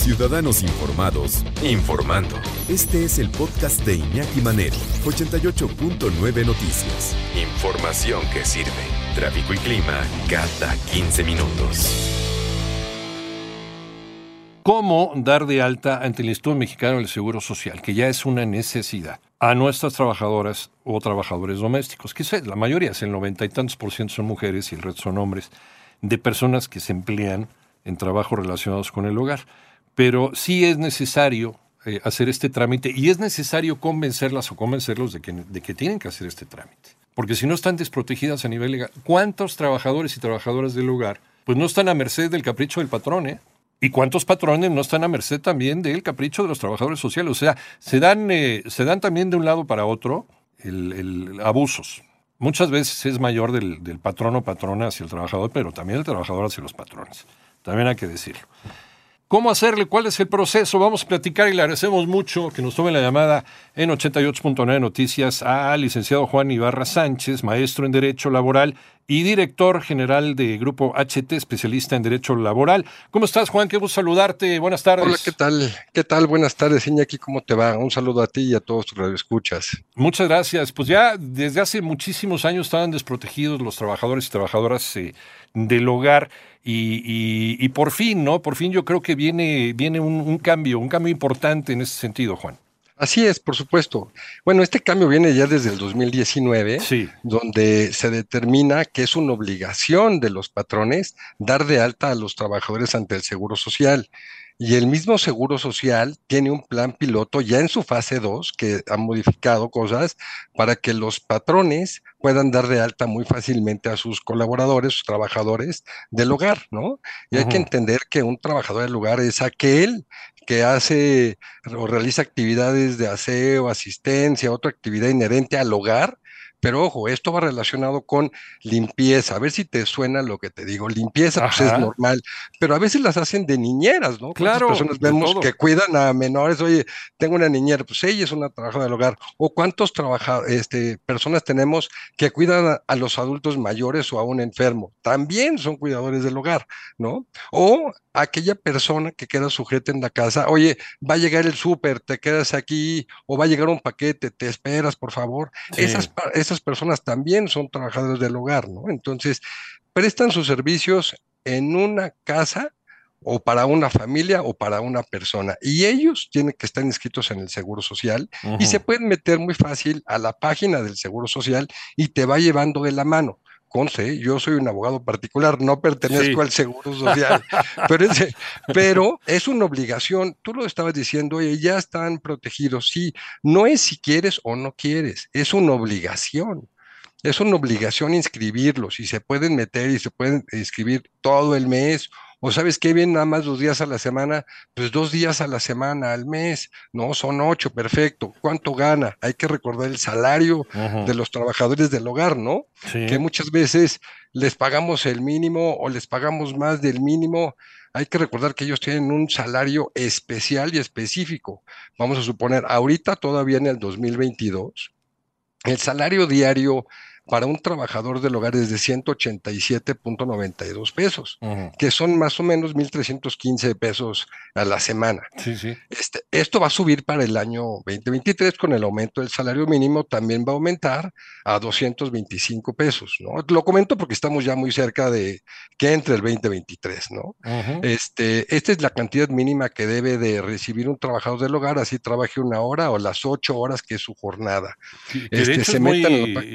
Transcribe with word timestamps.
Ciudadanos 0.00 0.62
informados, 0.62 1.44
informando. 1.62 2.34
Este 2.70 3.04
es 3.04 3.18
el 3.18 3.28
podcast 3.28 3.84
de 3.84 3.96
Iñaki 3.96 4.40
Manero, 4.40 4.74
88.9 5.04 6.46
Noticias. 6.46 7.14
Información 7.36 8.22
que 8.32 8.46
sirve. 8.46 8.70
Tráfico 9.14 9.52
y 9.52 9.58
clima 9.58 10.00
cada 10.26 10.74
15 10.90 11.22
minutos. 11.22 12.16
¿Cómo 14.62 15.12
dar 15.16 15.44
de 15.44 15.60
alta 15.60 16.02
ante 16.02 16.22
el 16.22 16.30
Instituto 16.30 16.56
Mexicano 16.56 16.96
del 16.96 17.08
Seguro 17.08 17.42
Social, 17.42 17.82
que 17.82 17.92
ya 17.92 18.08
es 18.08 18.24
una 18.24 18.46
necesidad, 18.46 19.20
a 19.38 19.54
nuestras 19.54 19.92
trabajadoras 19.92 20.70
o 20.82 20.98
trabajadores 21.00 21.58
domésticos? 21.58 22.14
Que 22.14 22.24
la 22.46 22.56
mayoría, 22.56 22.92
es 22.92 23.02
el 23.02 23.12
noventa 23.12 23.44
y 23.44 23.50
tantos 23.50 23.76
por 23.76 23.92
ciento 23.92 24.14
son 24.14 24.24
mujeres 24.24 24.72
y 24.72 24.76
el 24.76 24.82
resto 24.82 25.02
son 25.02 25.18
hombres, 25.18 25.50
de 26.00 26.16
personas 26.16 26.70
que 26.70 26.80
se 26.80 26.92
emplean 26.92 27.48
en 27.84 27.98
trabajos 27.98 28.38
relacionados 28.38 28.90
con 28.92 29.04
el 29.04 29.18
hogar. 29.18 29.40
Pero 29.94 30.32
sí 30.34 30.64
es 30.64 30.78
necesario 30.78 31.56
eh, 31.84 32.00
hacer 32.04 32.28
este 32.28 32.48
trámite 32.48 32.92
y 32.94 33.10
es 33.10 33.18
necesario 33.18 33.80
convencerlas 33.80 34.50
o 34.52 34.56
convencerlos 34.56 35.12
de 35.12 35.20
que, 35.20 35.32
de 35.32 35.60
que 35.60 35.74
tienen 35.74 35.98
que 35.98 36.08
hacer 36.08 36.26
este 36.26 36.46
trámite. 36.46 36.90
Porque 37.14 37.34
si 37.34 37.46
no 37.46 37.54
están 37.54 37.76
desprotegidas 37.76 38.44
a 38.44 38.48
nivel 38.48 38.72
legal, 38.72 38.90
¿cuántos 39.04 39.56
trabajadores 39.56 40.16
y 40.16 40.20
trabajadoras 40.20 40.74
del 40.74 40.88
hogar 40.88 41.20
pues 41.44 41.58
no 41.58 41.64
están 41.64 41.88
a 41.88 41.94
merced 41.94 42.30
del 42.30 42.42
capricho 42.42 42.80
del 42.80 42.88
patrón, 42.88 43.26
eh? 43.26 43.40
¿Y 43.80 43.90
cuántos 43.90 44.24
patrones 44.24 44.70
no 44.70 44.82
están 44.82 45.04
a 45.04 45.08
merced 45.08 45.40
también 45.40 45.80
del 45.80 46.02
capricho 46.02 46.42
de 46.42 46.48
los 46.48 46.58
trabajadores 46.58 47.00
sociales? 47.00 47.32
O 47.32 47.34
sea, 47.34 47.56
se 47.78 47.98
dan, 47.98 48.30
eh, 48.30 48.62
se 48.66 48.84
dan 48.84 49.00
también 49.00 49.30
de 49.30 49.36
un 49.36 49.44
lado 49.44 49.64
para 49.64 49.86
otro 49.86 50.26
el, 50.58 50.92
el 50.92 51.40
abusos. 51.40 52.02
Muchas 52.38 52.70
veces 52.70 53.06
es 53.06 53.18
mayor 53.18 53.52
del, 53.52 53.82
del 53.82 53.98
patrón 53.98 54.36
o 54.36 54.42
patrona 54.42 54.86
hacia 54.88 55.04
el 55.04 55.10
trabajador, 55.10 55.50
pero 55.50 55.72
también 55.72 55.98
el 55.98 56.04
trabajador 56.04 56.44
hacia 56.44 56.62
los 56.62 56.74
patrones. 56.74 57.26
También 57.62 57.88
hay 57.88 57.96
que 57.96 58.06
decirlo. 58.06 58.46
¿Cómo 59.30 59.48
hacerle? 59.48 59.86
¿Cuál 59.86 60.06
es 60.06 60.18
el 60.18 60.26
proceso? 60.26 60.80
Vamos 60.80 61.04
a 61.04 61.06
platicar 61.06 61.48
y 61.48 61.54
le 61.54 61.62
agradecemos 61.62 62.08
mucho 62.08 62.48
que 62.48 62.62
nos 62.62 62.74
tome 62.74 62.90
la 62.90 63.00
llamada 63.00 63.44
en 63.76 63.90
88.9 63.90 64.80
Noticias 64.80 65.44
al 65.44 65.82
licenciado 65.82 66.26
Juan 66.26 66.50
Ibarra 66.50 66.84
Sánchez, 66.84 67.44
maestro 67.44 67.86
en 67.86 67.92
Derecho 67.92 68.28
Laboral 68.28 68.74
y 69.06 69.22
director 69.22 69.82
general 69.82 70.34
de 70.34 70.58
Grupo 70.58 70.94
HT, 70.96 71.34
especialista 71.34 71.94
en 71.94 72.02
Derecho 72.02 72.34
Laboral. 72.34 72.84
¿Cómo 73.12 73.24
estás, 73.24 73.50
Juan? 73.50 73.68
Qué 73.68 73.76
gusto 73.76 74.00
saludarte. 74.00 74.58
Buenas 74.58 74.82
tardes. 74.82 75.06
Hola, 75.06 75.16
¿qué 75.24 75.30
tal? 75.30 75.76
¿Qué 75.92 76.02
tal? 76.02 76.26
Buenas 76.26 76.56
tardes, 76.56 76.88
Iñaki. 76.88 77.18
¿Cómo 77.18 77.40
te 77.40 77.54
va? 77.54 77.78
Un 77.78 77.92
saludo 77.92 78.22
a 78.22 78.26
ti 78.26 78.40
y 78.50 78.54
a 78.56 78.60
todos 78.60 78.86
tus 78.86 78.98
radioescuchas. 78.98 79.80
Muchas 79.94 80.26
gracias. 80.26 80.72
Pues 80.72 80.88
ya 80.88 81.16
desde 81.16 81.60
hace 81.60 81.80
muchísimos 81.82 82.44
años 82.44 82.66
estaban 82.66 82.90
desprotegidos 82.90 83.60
los 83.60 83.76
trabajadores 83.76 84.26
y 84.26 84.30
trabajadoras 84.30 84.96
eh, 84.96 85.14
del 85.54 85.88
hogar. 85.88 86.30
Y, 86.62 87.02
y, 87.04 87.56
y, 87.64 87.68
por 87.70 87.90
fin, 87.90 88.22
¿no? 88.22 88.42
Por 88.42 88.54
fin 88.54 88.70
yo 88.70 88.84
creo 88.84 89.00
que 89.00 89.14
viene, 89.14 89.72
viene 89.72 89.98
un, 89.98 90.20
un, 90.20 90.38
cambio, 90.38 90.78
un 90.78 90.88
cambio 90.88 91.10
importante 91.10 91.72
en 91.72 91.80
ese 91.80 91.94
sentido, 91.98 92.36
Juan. 92.36 92.58
Así 93.00 93.26
es, 93.26 93.40
por 93.40 93.56
supuesto. 93.56 94.12
Bueno, 94.44 94.62
este 94.62 94.80
cambio 94.80 95.08
viene 95.08 95.32
ya 95.32 95.46
desde 95.46 95.70
el 95.70 95.78
2019, 95.78 96.80
sí. 96.80 97.08
donde 97.22 97.94
se 97.94 98.10
determina 98.10 98.84
que 98.84 99.02
es 99.02 99.16
una 99.16 99.32
obligación 99.32 100.20
de 100.20 100.28
los 100.28 100.50
patrones 100.50 101.16
dar 101.38 101.64
de 101.64 101.80
alta 101.80 102.10
a 102.10 102.14
los 102.14 102.36
trabajadores 102.36 102.94
ante 102.94 103.14
el 103.14 103.22
Seguro 103.22 103.56
Social. 103.56 104.10
Y 104.62 104.74
el 104.74 104.86
mismo 104.86 105.16
Seguro 105.16 105.56
Social 105.56 106.18
tiene 106.26 106.50
un 106.50 106.60
plan 106.60 106.92
piloto 106.92 107.40
ya 107.40 107.60
en 107.60 107.70
su 107.70 107.82
fase 107.82 108.20
2 108.20 108.52
que 108.58 108.82
ha 108.90 108.98
modificado 108.98 109.70
cosas 109.70 110.18
para 110.54 110.76
que 110.76 110.92
los 110.92 111.18
patrones 111.18 112.02
puedan 112.18 112.50
dar 112.50 112.68
de 112.68 112.78
alta 112.78 113.06
muy 113.06 113.24
fácilmente 113.24 113.88
a 113.88 113.96
sus 113.96 114.20
colaboradores, 114.20 114.92
sus 114.92 115.04
trabajadores 115.04 115.82
del 116.10 116.30
hogar, 116.30 116.66
¿no? 116.70 117.00
Y 117.30 117.38
hay 117.38 117.44
uh 117.44 117.46
-huh. 117.46 117.50
que 117.52 117.56
entender 117.56 118.00
que 118.10 118.22
un 118.22 118.36
trabajador 118.38 118.82
del 118.82 118.94
hogar 118.96 119.20
es 119.20 119.40
aquel 119.40 120.06
que 120.46 120.62
hace 120.62 121.38
o 121.74 121.86
realiza 121.86 122.20
actividades 122.20 122.98
de 122.98 123.08
aseo, 123.08 123.70
asistencia, 123.70 124.52
otra 124.52 124.70
actividad 124.70 125.08
inherente 125.08 125.56
al 125.56 125.72
hogar, 125.72 126.18
pero 126.60 126.84
ojo, 126.84 127.08
esto 127.08 127.32
va 127.32 127.40
relacionado 127.40 128.02
con 128.02 128.30
limpieza. 128.62 129.36
A 129.36 129.38
ver 129.38 129.50
si 129.50 129.64
te 129.64 129.86
suena 129.86 130.22
lo 130.22 130.38
que 130.38 130.50
te 130.50 130.64
digo. 130.64 130.88
Limpieza, 130.88 131.46
pues 131.46 131.60
es 131.60 131.78
normal, 131.78 132.22
pero 132.58 132.74
a 132.74 132.78
veces 132.78 133.00
las 133.00 133.16
hacen 133.16 133.46
de 133.46 133.58
niñeras, 133.58 134.20
¿no? 134.20 134.32
Claro. 134.32 134.68
personas 134.68 134.98
vemos 134.98 135.34
que 135.40 135.52
cuidan 135.54 135.96
a 135.96 136.12
menores? 136.12 136.60
Oye, 136.60 136.86
tengo 137.16 137.34
una 137.34 137.48
niñera, 137.48 137.84
pues 137.84 138.02
ella 138.04 138.24
es 138.24 138.32
una 138.32 138.50
trabajadora 138.50 138.84
del 138.84 138.94
hogar. 138.94 139.18
O 139.36 139.52
cuántos 139.52 139.92
este, 140.48 140.98
personas 140.98 141.44
tenemos 141.44 141.88
que 142.16 142.30
cuidan 142.30 142.66
a, 142.66 142.82
a, 142.86 142.96
los 142.96 143.18
adultos 143.18 143.58
mayores 143.58 144.12
o 144.12 144.18
a 144.18 144.22
un 144.22 144.40
enfermo. 144.40 144.92
También 145.02 145.58
son 145.58 145.76
cuidadores 145.76 146.22
del 146.24 146.36
hogar, 146.36 146.66
¿no? 146.98 147.26
O 147.50 147.92
aquella 148.12 148.54
persona 148.54 149.12
que 149.12 149.26
queda 149.26 149.50
sujeta 149.50 149.92
en 149.92 150.00
la 150.00 150.10
casa, 150.10 150.48
oye, 150.48 150.78
va 151.08 151.14
a 151.14 151.18
llegar 151.18 151.46
el 151.46 151.54
súper, 151.54 152.00
te 152.00 152.18
quedas 152.18 152.54
aquí, 152.54 153.06
o 153.26 153.38
va 153.38 153.44
a 153.44 153.48
llegar 153.48 153.68
un 153.68 153.80
paquete, 153.80 154.30
te 154.30 154.48
esperas, 154.48 154.96
por 154.96 155.12
favor. 155.12 155.50
Sí. 155.72 155.82
Esas, 155.82 156.12
esas 156.34 156.49
personas 156.58 157.04
también 157.04 157.46
son 157.46 157.68
trabajadores 157.70 158.18
del 158.18 158.34
hogar, 158.34 158.68
¿no? 158.68 158.88
Entonces, 158.88 159.40
prestan 159.92 160.32
sus 160.32 160.48
servicios 160.48 161.14
en 161.44 161.76
una 161.76 162.14
casa 162.24 162.72
o 163.22 163.38
para 163.38 163.66
una 163.66 163.90
familia 163.90 164.42
o 164.42 164.54
para 164.54 164.80
una 164.80 165.02
persona. 165.02 165.56
Y 165.60 165.84
ellos 165.84 166.28
tienen 166.32 166.54
que 166.58 166.66
estar 166.66 166.84
inscritos 166.84 167.30
en 167.30 167.40
el 167.40 167.48
Seguro 167.48 167.82
Social 167.82 168.28
uh 168.42 168.48
-huh. 168.48 168.56
y 168.60 168.66
se 168.66 168.80
pueden 168.80 169.06
meter 169.06 169.38
muy 169.38 169.54
fácil 169.54 170.02
a 170.06 170.18
la 170.18 170.32
página 170.32 170.80
del 170.82 170.96
Seguro 170.96 171.28
Social 171.28 171.68
y 171.96 172.08
te 172.08 172.24
va 172.24 172.38
llevando 172.38 172.82
de 172.82 172.92
la 172.92 173.04
mano 173.04 173.38
conce, 173.70 174.18
yo 174.18 174.38
soy 174.40 174.54
un 174.54 174.68
abogado 174.68 175.02
particular, 175.02 175.60
no 175.60 175.80
pertenezco 175.80 176.34
sí. 176.34 176.40
al 176.40 176.50
Seguro 176.50 176.92
Social, 176.92 177.42
pero, 177.88 178.04
es, 178.04 178.34
pero 178.74 179.20
es 179.26 179.48
una 179.48 179.64
obligación, 179.64 180.36
tú 180.42 180.52
lo 180.52 180.66
estabas 180.66 180.92
diciendo, 180.92 181.36
oye, 181.36 181.56
ya 181.58 181.78
están 181.78 182.18
protegidos, 182.18 182.88
sí, 182.88 183.14
no 183.42 183.66
es 183.66 183.80
si 183.80 183.96
quieres 183.98 184.40
o 184.42 184.56
no 184.56 184.72
quieres, 184.72 185.30
es 185.32 185.54
una 185.54 185.72
obligación. 185.72 186.68
Es 187.22 187.38
una 187.38 187.56
obligación 187.56 188.14
inscribirlos 188.14 188.98
y 188.98 189.06
se 189.06 189.20
pueden 189.20 189.54
meter 189.54 189.90
y 189.90 189.98
se 189.98 190.10
pueden 190.10 190.42
inscribir 190.52 191.10
todo 191.20 191.54
el 191.54 191.66
mes 191.66 192.08
o 192.40 192.50
sabes 192.50 192.78
qué 192.78 192.94
bien 192.94 193.12
nada 193.12 193.26
más 193.26 193.44
dos 193.44 193.58
días 193.58 193.80
a 193.82 193.86
la 193.86 193.98
semana, 193.98 194.46
pues 194.74 194.90
dos 194.90 195.12
días 195.12 195.40
a 195.42 195.46
la 195.46 195.60
semana 195.60 196.12
al 196.12 196.24
mes, 196.24 196.70
no, 196.92 197.12
son 197.12 197.40
ocho, 197.40 197.70
perfecto. 197.70 198.32
¿Cuánto 198.40 198.74
gana? 198.74 199.16
Hay 199.20 199.34
que 199.34 199.46
recordar 199.46 199.88
el 199.88 199.98
salario 199.98 200.60
uh 200.60 200.64
-huh. 200.72 201.04
de 201.04 201.14
los 201.14 201.30
trabajadores 201.30 201.90
del 201.90 202.06
hogar, 202.08 202.36
¿no? 202.36 202.66
Sí. 202.90 203.06
Que 203.06 203.18
muchas 203.18 203.50
veces 203.50 204.00
les 204.32 204.54
pagamos 204.54 205.04
el 205.04 205.20
mínimo 205.20 205.76
o 205.76 205.88
les 205.90 206.06
pagamos 206.06 206.56
más 206.56 206.80
del 206.80 207.00
mínimo. 207.00 207.56
Hay 207.92 208.06
que 208.06 208.18
recordar 208.18 208.54
que 208.54 208.64
ellos 208.64 208.80
tienen 208.80 209.10
un 209.10 209.28
salario 209.28 209.92
especial 209.94 210.74
y 210.74 210.78
específico. 210.78 211.62
Vamos 211.98 212.18
a 212.18 212.22
suponer, 212.22 212.64
ahorita 212.68 213.16
todavía 213.16 213.58
en 213.58 213.66
el 213.66 213.78
2022, 213.78 214.92
el 215.64 215.78
salario 215.78 216.26
diario 216.26 216.86
para 217.30 217.46
un 217.46 217.58
trabajador 217.60 218.20
del 218.20 218.34
hogar 218.34 218.56
es 218.56 218.68
de 218.70 218.76
187.92 218.76 220.92
pesos, 220.92 221.38
uh 221.40 221.46
-huh. 221.46 221.70
que 221.78 221.92
son 221.92 222.18
más 222.18 222.40
o 222.40 222.42
menos 222.42 222.74
1.315 222.74 223.78
pesos 223.78 224.26
a 224.54 224.64
la 224.64 224.80
semana. 224.80 225.22
Sí, 225.36 225.56
sí. 225.56 225.76
Este, 225.88 226.22
esto 226.32 226.58
va 226.58 226.66
a 226.66 226.70
subir 226.70 227.04
para 227.04 227.22
el 227.22 227.36
año 227.36 227.62
2023 227.86 228.58
con 228.58 228.72
el 228.72 228.82
aumento 228.82 229.20
del 229.20 229.30
salario 229.30 229.64
mínimo, 229.66 230.02
también 230.02 230.44
va 230.46 230.50
a 230.50 230.56
aumentar 230.56 231.14
a 231.44 231.60
225 231.60 232.74
pesos, 232.74 233.18
¿no? 233.20 233.44
Lo 233.48 233.64
comento 233.64 233.96
porque 233.96 234.14
estamos 234.14 234.44
ya 234.44 234.56
muy 234.56 234.72
cerca 234.72 235.08
de 235.08 235.42
que 235.78 235.92
entre 235.92 236.16
el 236.16 236.22
2023, 236.22 237.12
¿no? 237.12 237.36
Uh 237.44 237.44
-huh. 237.44 237.78
este, 237.84 238.52
esta 238.54 238.72
es 238.72 238.82
la 238.82 238.90
cantidad 238.90 239.28
mínima 239.28 239.68
que 239.68 239.86
debe 239.86 240.18
de 240.18 240.42
recibir 240.42 240.88
un 240.88 240.98
trabajador 240.98 241.38
del 241.40 241.54
hogar, 241.54 241.78
así 241.78 242.00
trabaje 242.00 242.40
una 242.40 242.60
hora 242.60 242.90
o 242.90 242.98
las 242.98 243.24
ocho 243.24 243.56
horas 243.56 243.82
que 243.82 243.94
es 243.94 244.02
su 244.02 244.14
jornada. 244.14 244.76
Que, 245.12 245.30
que 245.30 245.42
este, 245.42 245.64
se 245.64 245.78
muy, 245.78 246.04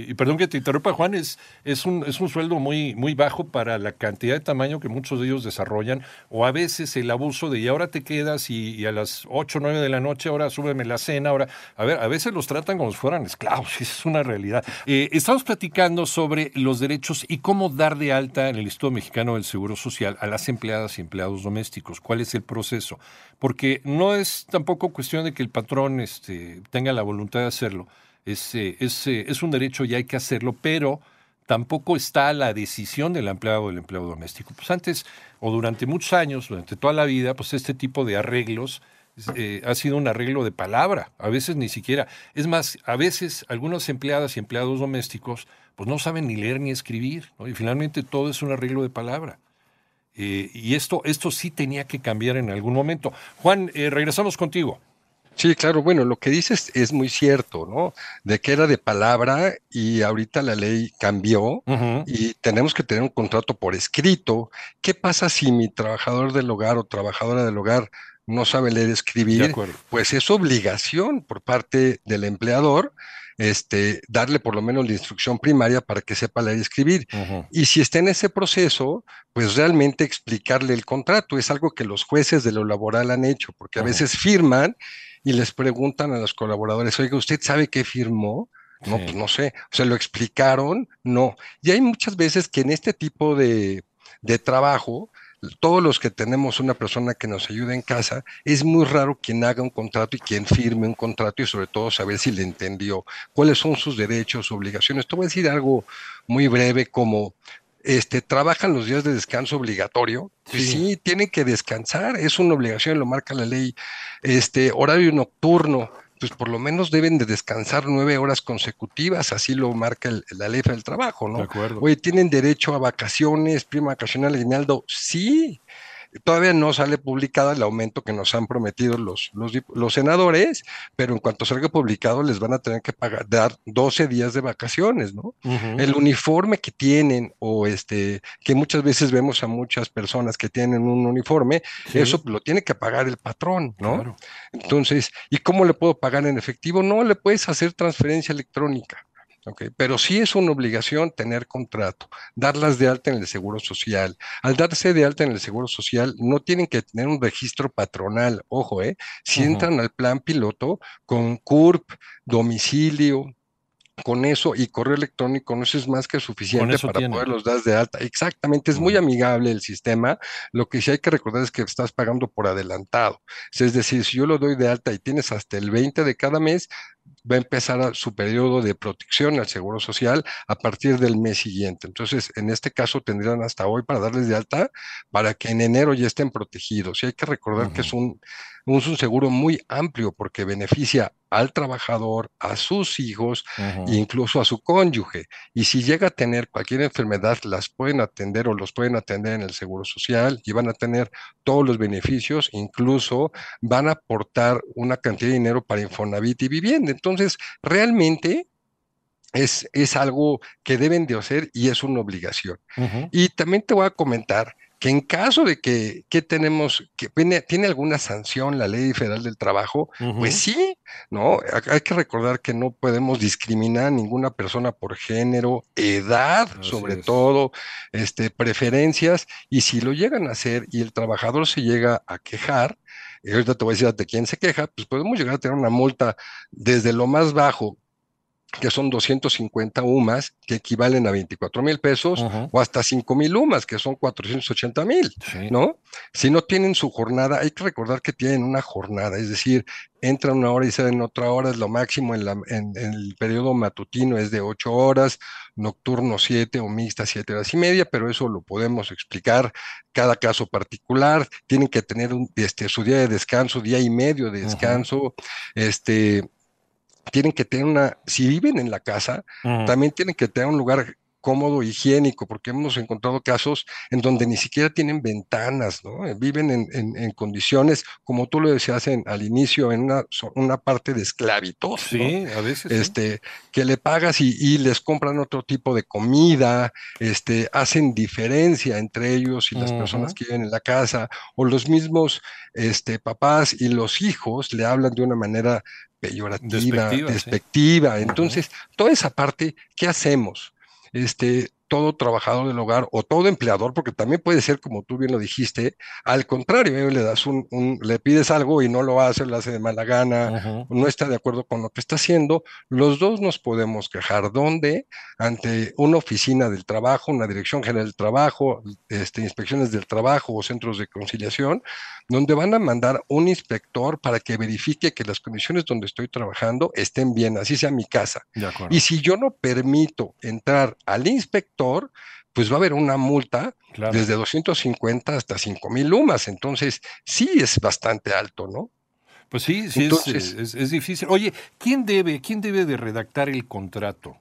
y 0.10 0.13
perdón 0.16 0.36
que 0.36 0.50
te 0.50 0.64
interrumpa, 0.65 0.94
Juan, 0.94 1.13
es, 1.13 1.38
es, 1.63 1.85
un, 1.85 2.03
es 2.07 2.19
un 2.19 2.27
sueldo 2.27 2.59
muy, 2.59 2.95
muy 2.95 3.13
bajo 3.13 3.45
para 3.45 3.77
la 3.77 3.91
cantidad 3.91 4.33
de 4.33 4.39
tamaño 4.39 4.79
que 4.79 4.89
muchos 4.89 5.19
de 5.19 5.27
ellos 5.27 5.44
desarrollan, 5.44 6.01
o 6.29 6.45
a 6.45 6.51
veces 6.51 6.97
el 6.97 7.12
abuso 7.12 7.51
de 7.51 7.59
y 7.59 7.67
ahora 7.67 7.88
te 7.88 8.03
quedas 8.03 8.50
y, 8.50 8.85
a 8.85 8.91
las 8.91 9.25
8 9.29 9.59
o 9.59 9.62
nueve 9.62 9.79
de 9.79 9.89
la 9.89 10.00
noche, 10.00 10.29
ahora 10.29 10.50
súbeme 10.50 10.85
la 10.85 10.97
cena, 10.97 11.29
ahora... 11.29 11.47
A 11.77 11.85
ver, 11.85 12.00
a 12.00 12.07
veces 12.07 12.33
los 12.33 12.47
tratan 12.47 12.77
como 12.77 12.91
si 12.91 12.97
fueran 12.97 13.25
esclavos, 13.25 13.69
es 13.79 14.06
una 14.06 14.23
realidad. 14.23 14.65
Eh, 14.88 15.09
estamos 15.12 15.44
platicando 15.44 16.06
sobre 16.06 16.51
los 16.56 16.79
derechos 16.79 17.25
y 17.27 17.39
cómo 17.39 17.69
dar 17.69 17.97
de 17.97 18.11
alta 18.11 18.50
en 18.50 18.56
el 18.56 18.63
Instituto 18.63 18.91
Mexicano 18.91 19.35
del 19.35 19.44
Seguro 19.44 19.75
Social 19.75 20.18
a 20.19 20.27
las 20.27 20.50
empleadas 20.50 20.97
y 20.97 21.01
empleados 21.01 21.44
domésticos. 21.44 22.01
¿Cuál 22.01 22.21
es 22.21 22.33
el 22.33 22.41
proceso? 22.41 23.00
Porque 23.38 23.81
no 23.83 24.15
es 24.15 24.47
tampoco 24.50 24.94
cuestión 24.94 25.25
de 25.25 25.33
que 25.33 25.44
el 25.44 25.50
patrón 25.50 26.00
este, 26.00 26.61
tenga 26.71 26.91
la 26.91 27.03
voluntad 27.03 27.41
de 27.41 27.47
hacerlo. 27.47 27.88
Es, 28.25 28.56
es, 28.56 29.07
es 29.07 29.44
un 29.44 29.51
derecho 29.51 29.86
y 29.86 29.94
hay 29.95 30.04
que 30.04 30.16
hacerlo, 30.16 30.54
pero 30.60 31.00
tampoco 31.45 31.95
está 31.95 32.33
la 32.33 32.54
decisión 32.54 33.13
del 33.13 33.27
empleado 33.27 33.63
o 33.63 33.68
del 33.69 33.77
empleado 33.77 34.07
doméstico. 34.07 34.54
Pues 34.56 34.69
antes 34.72 35.06
o 35.39 35.51
durante 35.51 35.86
muchos 35.86 36.13
años, 36.13 36.48
durante 36.50 36.75
toda 36.75 36.94
la 36.94 37.06
vida, 37.06 37.36
pues 37.36 37.54
este 37.54 37.74
tipo 37.74 38.04
de 38.04 38.18
arreglos 38.18 38.81
eh, 39.36 39.62
ha 39.66 39.75
sido 39.75 39.98
un 39.98 40.07
arreglo 40.07 40.44
de 40.44 40.51
palabra, 40.51 41.12
a 41.18 41.30
veces 41.30 41.56
ni 41.56 41.69
siquiera. 41.69 42.07
Es 42.33 42.48
más, 42.48 42.77
a 42.83 42.95
veces 42.95 43.45
algunas 43.48 43.88
empleadas 43.89 44.36
y 44.36 44.39
empleados 44.39 44.80
domésticos 44.80 45.48
pues 45.75 45.88
no 45.89 46.00
saben 46.00 46.28
ni 46.28 46.36
leer 46.36 46.60
ni 46.60 46.71
escribir, 46.71 47.31
y 47.45 47.51
finalmente 47.51 48.01
todo 48.01 48.30
es 48.30 48.42
un 48.42 48.51
arreglo 48.51 48.81
de 48.81 48.89
palabra. 48.89 49.39
Eh, 50.16 50.50
y 50.54 50.75
esto, 50.75 51.01
esto 51.04 51.31
sí 51.31 51.51
tenía 51.51 51.86
que 51.86 52.00
cambiar 52.00 52.38
en 52.38 52.50
algún 52.50 52.74
momento. 52.74 53.12
Juan, 53.38 53.71
eh, 53.74 53.89
regresamos 53.89 54.38
contigo. 54.38 54.80
Sí, 55.35 55.53
claro, 55.55 55.83
bueno, 55.83 56.05
lo 56.05 56.17
que 56.17 56.29
dices 56.29 56.71
es 56.73 56.93
muy 56.93 57.09
cierto, 57.09 57.65
¿no? 57.65 57.93
De 58.23 58.39
que 58.39 58.53
era 58.53 58.67
de 58.67 58.77
palabra 58.77 59.53
y 59.69 60.01
ahorita 60.01 60.41
la 60.41 60.55
ley 60.55 60.91
cambió 60.99 61.63
y 62.05 62.33
tenemos 62.35 62.73
que 62.73 62.83
tener 62.83 63.03
un 63.03 63.09
contrato 63.09 63.53
por 63.55 63.75
escrito. 63.75 64.49
¿Qué 64.81 64.93
pasa 64.93 65.29
si 65.29 65.51
mi 65.51 65.69
trabajador 65.69 66.33
del 66.33 66.49
hogar 66.49 66.77
o 66.77 66.85
trabajadora 66.85 67.45
del 67.45 67.57
hogar 67.57 67.91
no 68.25 68.45
sabe 68.45 68.71
leer 68.71 68.89
escribir? 68.89 69.53
Pues 69.89 70.13
es 70.13 70.29
obligación 70.29 71.21
por 71.21 71.41
parte 71.41 71.99
del 72.05 72.23
empleador 72.23 72.93
este, 73.37 74.01
darle 74.07 74.39
por 74.39 74.55
lo 74.55 74.61
menos 74.61 74.85
la 74.85 74.93
instrucción 74.93 75.39
primaria 75.39 75.81
para 75.81 76.01
que 76.01 76.15
sepa 76.15 76.41
leer 76.41 76.57
y 76.57 76.61
escribir. 76.61 77.07
Y 77.51 77.65
si 77.65 77.81
está 77.81 77.99
en 77.99 78.07
ese 78.07 78.29
proceso, 78.29 79.03
pues 79.33 79.55
realmente 79.55 80.03
explicarle 80.03 80.73
el 80.73 80.85
contrato. 80.85 81.37
Es 81.37 81.51
algo 81.51 81.71
que 81.71 81.83
los 81.83 82.03
jueces 82.03 82.43
de 82.43 82.51
lo 82.51 82.63
laboral 82.63 83.11
han 83.11 83.25
hecho, 83.25 83.51
porque 83.57 83.79
a 83.79 83.83
veces 83.83 84.17
firman 84.17 84.75
y 85.25 85.33
les 85.33 85.51
preguntan 85.51 86.13
a 86.13 86.19
los 86.19 86.33
colaboradores, 86.36 86.98
oiga, 87.00 87.18
¿usted 87.18 87.39
sabe 87.42 87.68
qué 87.68 87.83
firmó? 87.83 88.48
No, 88.86 88.98
pues 89.00 89.16
no 89.16 89.27
sé. 89.27 89.56
¿Se 89.72 89.83
lo 89.83 89.95
explicaron? 89.95 90.88
No. 91.04 91.36
Y 91.63 91.72
hay 91.72 91.81
muchas 91.81 92.16
veces 92.16 92.48
que 92.48 92.62
en 92.62 92.69
este 92.69 92.94
tipo 92.94 93.36
de, 93.36 93.83
de 94.22 94.38
trabajo, 94.38 95.10
todos 95.60 95.81
los 95.81 96.00
que 96.00 96.12
tenemos 96.12 96.60
una 96.60 96.75
persona 96.75 97.16
que 97.16 97.27
nos 97.27 97.50
ayuda 97.50 97.74
en 97.74 97.81
casa, 97.81 98.24
es 98.44 98.63
muy 98.63 98.86
raro 98.86 99.18
quien 99.19 99.44
haga 99.44 99.63
un 99.63 99.72
contrato 99.72 100.16
y 100.16 100.19
quien 100.19 100.45
firme 100.45 100.86
un 100.86 100.94
contrato 100.94 101.42
y 101.42 101.48
sobre 101.48 101.66
todo 101.66 101.89
saber 101.89 102.19
si 102.19 102.31
le 102.31 102.44
entendió, 102.44 103.04
cuáles 103.33 103.57
son 103.57 103.75
sus 103.75 103.98
derechos, 103.98 104.51
obligaciones. 104.51 105.07
Te 105.07 105.16
voy 105.16 105.25
a 105.25 105.30
decir 105.30 105.50
algo 105.50 105.86
muy 106.28 106.48
breve 106.48 106.86
como 106.86 107.33
este, 107.85 108.21
trabajan 108.21 108.73
los 108.73 108.87
días 108.87 109.03
de 109.03 109.13
descanso 109.13 109.57
obligatorio. 109.57 110.31
Sí. 110.51 110.65
sí. 110.65 110.97
tienen 110.97 111.29
que 111.29 111.45
descansar, 111.45 112.17
es 112.17 112.39
una 112.39 112.55
obligación, 112.55 112.99
lo 112.99 113.05
marca 113.05 113.33
la 113.33 113.45
ley. 113.45 113.75
Este, 114.23 114.71
horario 114.73 115.11
nocturno, 115.11 115.91
pues 116.19 116.31
por 116.31 116.49
lo 116.49 116.57
menos 116.57 116.89
deben 116.89 117.17
de 117.17 117.25
descansar 117.25 117.85
nueve 117.87 118.17
horas 118.17 118.41
consecutivas, 118.41 119.31
así 119.31 119.53
lo 119.53 119.71
marca 119.73 120.09
la 120.31 120.49
ley 120.49 120.61
del 120.61 120.83
trabajo, 120.83 121.29
¿no? 121.29 121.37
De 121.37 121.43
acuerdo. 121.43 121.79
Oye, 121.81 121.95
¿tienen 121.95 122.29
derecho 122.29 122.73
a 122.73 122.79
vacaciones, 122.79 123.65
prima 123.65 123.87
vacacional, 123.87 124.33
aguinaldo? 124.33 124.83
Sí, 124.87 125.61
Todavía 126.23 126.53
no 126.53 126.73
sale 126.73 126.97
publicado 126.97 127.51
el 127.51 127.62
aumento 127.62 128.03
que 128.03 128.13
nos 128.13 128.35
han 128.35 128.47
prometido 128.47 128.97
los, 128.97 129.31
los, 129.33 129.94
senadores, 129.94 130.63
pero 130.95 131.13
en 131.13 131.19
cuanto 131.19 131.45
salga 131.45 131.69
publicado 131.69 132.23
les 132.23 132.39
van 132.39 132.53
a 132.53 132.59
tener 132.59 132.81
que 132.81 132.94
pagar, 132.94 133.27
dar 133.27 133.56
12 133.65 134.07
días 134.07 134.33
de 134.33 134.41
vacaciones, 134.41 135.13
¿no? 135.13 135.35
El 135.44 135.95
uniforme 135.95 136.57
que 136.57 136.71
tienen 136.71 137.33
o 137.39 137.67
este, 137.67 138.21
que 138.41 138.56
muchas 138.56 138.83
veces 138.83 139.12
vemos 139.12 139.44
a 139.44 139.47
muchas 139.47 139.89
personas 139.89 140.38
que 140.38 140.50
tienen 140.50 140.83
un 140.83 141.06
uniforme, 141.06 141.62
eso 141.94 142.21
lo 142.25 142.39
tiene 142.39 142.63
que 142.63 142.75
pagar 142.75 143.07
el 143.07 143.18
patrón, 143.18 143.75
¿no? 143.79 144.15
Entonces, 144.53 145.11
¿y 145.29 145.38
cómo 145.38 145.65
le 145.65 145.73
puedo 145.73 145.97
pagar 146.00 146.25
en 146.25 146.38
efectivo? 146.38 146.81
No, 146.81 147.03
le 147.03 147.15
puedes 147.15 147.47
hacer 147.50 147.73
transferencia 147.73 148.33
electrónica. 148.33 149.05
Okay, 149.47 149.69
pero 149.69 150.00
sí 150.00 150.18
es 150.18 150.33
una 150.33 150.51
obligación 150.51 151.12
tener 151.12 151.45
contrato, 151.45 152.09
darlas 152.33 152.80
de 152.80 152.88
alta 152.88 153.12
en 153.12 153.18
el 153.18 153.27
Seguro 153.27 153.59
Social. 153.59 154.18
Al 154.42 154.56
darse 154.56 154.92
de 154.92 155.06
alta 155.06 155.24
en 155.24 155.31
el 155.31 155.39
Seguro 155.39 155.68
Social, 155.68 156.15
no 156.18 156.39
tienen 156.39 156.65
que 156.65 156.81
tener 156.81 157.07
un 157.07 157.21
registro 157.21 157.71
patronal, 157.71 158.44
ojo, 158.47 158.81
¿eh? 158.81 158.97
Si 159.24 159.44
entran 159.44 159.80
al 159.80 159.92
plan 159.92 160.19
piloto 160.19 160.80
con 161.06 161.38
CURP, 161.38 161.92
domicilio, 162.25 163.36
con 164.03 164.25
eso 164.25 164.56
y 164.56 164.68
correo 164.68 164.95
electrónico 164.95 165.56
no 165.56 165.63
es 165.63 165.88
más 165.88 166.07
que 166.07 166.19
suficiente 166.19 166.77
para 166.80 167.07
poderlos 167.07 167.44
dar 167.44 167.62
de 167.62 167.75
alta. 167.75 168.00
Exactamente, 168.00 168.71
es 168.71 168.80
muy 168.80 168.97
amigable 168.97 169.51
el 169.51 169.62
sistema. 169.62 170.19
Lo 170.51 170.68
que 170.68 170.81
sí 170.81 170.92
hay 170.92 170.97
que 171.00 171.12
recordar 171.12 171.44
es 171.44 171.51
que 171.51 171.62
estás 171.62 171.92
pagando 171.92 172.27
por 172.27 172.47
adelantado. 172.47 173.21
Es 173.53 173.74
decir, 173.74 174.03
si 174.03 174.18
yo 174.18 174.25
lo 174.25 174.38
doy 174.38 174.56
de 174.56 174.68
alta 174.68 174.92
y 174.92 175.00
tienes 175.00 175.31
hasta 175.31 175.57
el 175.57 175.71
20 175.71 176.03
de 176.03 176.15
cada 176.15 176.39
mes, 176.39 176.68
va 177.30 177.36
a 177.36 177.39
empezar 177.39 177.95
su 177.95 178.13
periodo 178.16 178.62
de 178.62 178.75
protección 178.75 179.39
al 179.39 179.48
Seguro 179.48 179.80
Social 179.80 180.24
a 180.48 180.56
partir 180.56 180.98
del 181.00 181.18
mes 181.18 181.39
siguiente. 181.39 181.88
Entonces, 181.88 182.31
en 182.36 182.50
este 182.50 182.72
caso 182.72 183.01
tendrían 183.01 183.42
hasta 183.44 183.68
hoy 183.68 183.83
para 183.83 184.00
darles 184.00 184.27
de 184.27 184.36
alta 184.36 184.69
para 185.12 185.33
que 185.33 185.50
en 185.50 185.62
enero 185.62 185.94
ya 185.94 186.07
estén 186.07 186.31
protegidos. 186.31 187.04
Y 187.04 187.07
hay 187.07 187.13
que 187.13 187.25
recordar 187.25 187.72
que 187.72 187.81
es 187.81 187.94
un, 187.94 188.19
un 188.66 188.81
seguro 188.81 189.30
muy 189.30 189.62
amplio 189.68 190.12
porque 190.12 190.45
beneficia 190.45 191.13
al 191.30 191.54
trabajador, 191.54 192.31
a 192.39 192.56
sus 192.56 193.00
hijos 193.00 193.44
e 193.57 193.95
incluso 193.95 194.39
a 194.39 194.45
su 194.45 194.60
cónyuge. 194.62 195.25
Y 195.54 195.66
si 195.66 195.83
llega 195.83 196.07
a 196.07 196.12
tener 196.12 196.50
cualquier 196.50 196.81
enfermedad, 196.81 197.38
las 197.44 197.69
pueden 197.69 198.00
atender 198.00 198.48
o 198.48 198.54
los 198.54 198.71
pueden 198.71 198.95
atender 198.95 199.33
en 199.33 199.42
el 199.42 199.51
Seguro 199.51 199.83
Social 199.83 200.42
y 200.45 200.54
van 200.54 200.69
a 200.69 200.74
tener 200.74 201.12
todos 201.44 201.66
los 201.66 201.78
beneficios, 201.78 202.50
incluso 202.54 203.31
van 203.62 203.89
a 203.89 203.94
aportar 203.94 204.62
una 204.75 204.98
cantidad 204.98 205.30
de 205.30 205.36
dinero 205.36 205.63
para 205.63 205.81
Infonavit 205.81 206.44
y 206.44 206.48
vivienda. 206.48 206.92
Entonces, 206.92 207.14
realmente 207.62 208.47
es, 209.33 209.69
es, 209.73 209.95
algo 209.95 210.39
que 210.63 210.77
deben 210.77 211.06
de 211.07 211.17
hacer 211.17 211.51
y 211.53 211.69
es 211.69 211.83
una 211.83 212.00
obligación. 212.00 212.59
Y 213.12 213.29
también 213.29 213.63
te 213.63 213.73
voy 213.73 213.85
a 213.85 213.89
comentar 213.89 214.56
que 214.79 214.89
en 214.89 215.01
caso 215.01 215.44
de 215.44 215.59
que, 215.59 216.21
tenemos, 216.21 216.89
que 216.95 217.09
tiene, 217.09 217.67
alguna 217.67 217.97
sanción 217.97 218.57
la 218.57 218.67
ley 218.67 218.94
federal 218.94 219.23
del 219.23 219.38
trabajo, 219.38 219.89
pues 220.17 220.35
sí, 220.35 220.77
¿no? 221.09 221.39
Hay 221.71 221.81
que 221.81 221.94
recordar 221.94 222.41
que 222.41 222.53
no 222.53 222.71
podemos 222.71 223.19
discriminar 223.19 223.85
a 223.85 223.91
ninguna 223.91 224.31
persona 224.31 224.71
por 224.71 224.95
género, 224.95 225.63
edad, 225.75 226.50
sobre 226.61 226.97
todo, 226.97 227.51
este, 227.94 228.29
preferencias, 228.29 229.27
y 229.50 229.61
si 229.61 229.81
lo 229.81 229.94
llegan 229.94 230.27
a 230.27 230.31
hacer 230.31 230.65
y 230.71 230.81
el 230.81 230.94
trabajador 230.94 231.47
se 231.47 231.61
llega 231.61 232.03
a 232.06 232.19
quejar, 232.19 232.78
y 233.25 233.31
ahorita 233.31 233.55
te 233.55 233.65
voy 233.65 233.73
a 233.73 233.75
decir 233.75 233.94
de 233.95 234.05
quién 234.05 234.27
se 234.27 234.37
queja, 234.37 234.67
pues 234.67 234.87
podemos 234.87 235.17
llegar 235.17 235.35
a 235.35 235.37
tener 235.39 235.57
una 235.57 235.71
multa 235.71 236.15
desde 236.51 236.94
lo 236.94 237.07
más 237.07 237.33
bajo 237.33 237.77
que 238.59 238.71
son 238.71 238.90
250 238.90 239.83
UMAS, 239.83 240.33
que 240.45 240.56
equivalen 240.56 241.07
a 241.07 241.11
24 241.11 241.61
mil 241.61 241.80
pesos, 241.80 242.23
o 242.52 242.59
hasta 242.59 242.83
5 242.83 243.16
mil 243.16 243.35
UMAS, 243.35 243.66
que 243.66 243.80
son 243.80 243.95
480 243.95 244.85
mil, 244.85 245.14
¿no? 245.52 245.80
Si 246.14 246.30
no 246.30 246.42
tienen 246.42 246.75
su 246.75 246.90
jornada, 246.90 247.40
hay 247.40 247.52
que 247.52 247.64
recordar 247.64 248.02
que 248.02 248.14
tienen 248.14 248.44
una 248.44 248.61
jornada, 248.61 249.18
es 249.18 249.30
decir, 249.30 249.66
entran 250.02 250.37
una 250.37 250.52
hora 250.52 250.66
y 250.66 250.71
salen 250.71 251.02
otra 251.02 251.31
hora, 251.31 251.49
es 251.49 251.57
lo 251.57 251.68
máximo 251.68 252.14
en, 252.14 252.25
la, 252.25 252.37
en, 252.47 252.73
el 252.75 253.16
periodo 253.18 253.54
matutino 253.54 254.18
es 254.18 254.30
de 254.31 254.42
8 254.42 254.71
horas, 254.71 255.19
nocturno 255.56 256.19
7 256.19 256.59
o 256.59 256.69
mixta 256.69 257.06
7 257.06 257.33
horas 257.33 257.54
y 257.54 257.57
media, 257.57 257.85
pero 257.85 258.09
eso 258.09 258.30
lo 258.30 258.42
podemos 258.42 258.92
explicar 258.92 259.52
cada 259.92 260.16
caso 260.16 260.45
particular, 260.45 261.28
tienen 261.47 261.68
que 261.68 261.81
tener 261.81 262.14
un, 262.14 262.30
este, 262.35 262.69
su 262.69 262.83
día 262.83 262.97
de 262.97 263.07
descanso, 263.07 263.61
día 263.61 263.80
y 263.80 263.90
medio 263.90 264.30
de 264.30 264.42
descanso, 264.42 265.16
este 265.56 266.30
tienen 267.12 267.31
que 267.31 267.45
tener 267.45 267.66
una, 267.66 267.97
si 268.06 268.28
viven 268.28 268.59
en 268.59 268.71
la 268.71 268.80
casa, 268.80 269.24
también 269.44 269.92
tienen 269.92 270.16
que 270.16 270.28
tener 270.28 270.50
un 270.50 270.57
lugar 270.57 270.95
cómodo, 271.25 271.63
higiénico, 271.63 272.27
porque 272.27 272.51
hemos 272.51 272.77
encontrado 272.77 273.19
casos 273.19 273.65
en 273.89 273.99
donde 273.99 274.27
ni 274.27 274.37
siquiera 274.37 274.69
tienen 274.69 275.01
ventanas, 275.01 275.83
¿no? 275.83 276.05
Eh, 276.05 276.13
viven 276.15 276.51
en, 276.51 277.11
condiciones, 277.13 277.83
como 278.03 278.27
tú 278.27 278.39
lo 278.39 278.51
decías 278.51 278.87
al 278.87 279.23
inicio, 279.23 279.71
en 279.71 279.85
una, 279.85 280.05
una 280.35 280.57
parte 280.57 280.94
de 280.94 281.01
esclavitud. 281.01 281.77
Sí, 281.79 282.27
a 282.27 282.41
veces. 282.41 282.71
Este, 282.71 283.21
que 283.51 283.65
le 283.65 283.77
pagas 283.77 284.21
y, 284.21 284.59
les 284.59 284.81
compran 284.81 285.17
otro 285.17 285.41
tipo 285.41 285.73
de 285.73 285.81
comida, 285.81 286.71
este, 286.99 287.49
hacen 287.51 287.95
diferencia 287.95 288.77
entre 288.77 289.15
ellos 289.15 289.51
y 289.51 289.55
las 289.55 289.73
personas 289.73 290.13
que 290.13 290.25
viven 290.25 290.44
en 290.44 290.51
la 290.51 290.59
casa, 290.59 291.09
o 291.35 291.44
los 291.44 291.67
mismos 291.67 292.21
este, 292.53 292.99
papás 292.99 293.55
y 293.59 293.69
los 293.69 294.03
hijos 294.03 294.53
le 294.53 294.63
hablan 294.63 294.94
de 294.94 295.01
una 295.01 295.15
manera 295.15 295.63
peyorativa, 295.99 296.89
despectiva. 296.89 297.99
Entonces, 297.99 298.51
toda 298.75 298.91
esa 298.91 299.09
parte, 299.09 299.55
¿qué 299.75 299.87
hacemos? 299.87 300.53
Este, 300.95 301.54
todo 301.68 301.95
trabajador 301.95 302.48
del 302.48 302.60
hogar 302.60 302.88
o 302.92 303.04
todo 303.04 303.28
empleador, 303.28 303.74
porque 303.74 303.92
también 303.92 304.22
puede 304.24 304.42
ser, 304.42 304.60
como 304.60 304.84
tú 304.84 304.98
bien 304.98 305.12
lo 305.12 305.19
dijiste, 305.19 305.76
al 306.04 306.26
contrario, 306.26 306.78
¿eh? 306.78 306.92
le 306.92 307.02
das 307.04 307.26
un, 307.26 307.48
un- 307.52 307.80
le 307.81 308.00
pides 308.00 308.30
algo 308.31 308.62
y 308.62 308.69
no 308.69 308.84
lo 308.84 309.02
hace, 309.02 309.26
lo 309.26 309.36
hace 309.36 309.52
de 309.52 309.60
mala 309.60 309.84
gana, 309.84 310.66
no 310.69 310.88
está 310.88 311.07
de 311.07 311.16
acuerdo 311.16 311.44
con 311.45 311.62
lo 311.62 311.69
que 311.69 311.81
está 311.81 311.95
haciendo, 311.95 312.44
los 312.69 313.00
dos 313.00 313.22
nos 313.22 313.40
podemos 313.40 313.90
quejar. 313.90 314.31
¿Dónde? 314.31 314.88
Ante 315.18 315.74
una 315.78 315.98
oficina 315.98 316.50
del 316.50 316.66
trabajo, 316.66 317.12
una 317.12 317.28
dirección 317.28 317.64
general 317.64 317.86
del 317.86 317.95
trabajo, 317.95 318.64
este, 318.90 319.22
inspecciones 319.22 319.72
del 319.72 319.88
trabajo 319.88 320.34
o 320.34 320.44
centros 320.44 320.78
de 320.78 320.88
conciliación, 320.88 321.64
donde 322.07 322.34
van 322.36 322.54
a 322.54 322.60
mandar 322.60 323.04
un 323.07 323.28
inspector 323.28 324.00
para 324.00 324.19
que 324.19 324.38
verifique 324.38 324.94
que 324.94 325.04
las 325.04 325.19
condiciones 325.19 325.66
donde 325.66 325.88
estoy 325.88 326.07
trabajando 326.07 326.72
estén 326.76 327.14
bien, 327.14 327.38
así 327.38 327.57
sea 327.57 327.72
mi 327.72 327.86
casa. 327.86 328.28
De. 328.69 328.76
Y 328.76 328.80
si 328.81 329.02
yo 329.02 329.18
no 329.18 329.31
permito 329.31 330.14
entrar 330.22 330.78
al 330.86 331.07
inspector, 331.07 331.45
pues 332.34 332.50
va 332.50 332.56
a 332.56 332.57
haber 332.57 332.74
una 332.74 332.98
multa 332.98 333.54
Claro. 333.74 333.92
desde 333.94 334.14
250 334.14 335.16
hasta 335.18 335.38
5000 335.38 335.88
lumas. 335.88 336.28
Entonces, 336.28 336.81
sí 337.06 337.30
es 337.36 337.60
bastante 337.60 338.14
alto, 338.14 338.48
¿no? 338.48 338.69
Pues 339.30 339.44
sí, 339.44 339.64
sí, 339.64 339.68
es, 339.68 339.78
Entonces- 339.78 340.34
es, 340.40 340.56
es 340.56 340.69
difícil. 340.72 341.07
Oye, 341.12 341.34
¿quién 341.57 341.86
debe, 341.86 342.22
quién 342.22 342.40
debe 342.42 342.66
de 342.66 342.78
redactar 342.78 343.28
el 343.30 343.48
contrato? 343.48 344.16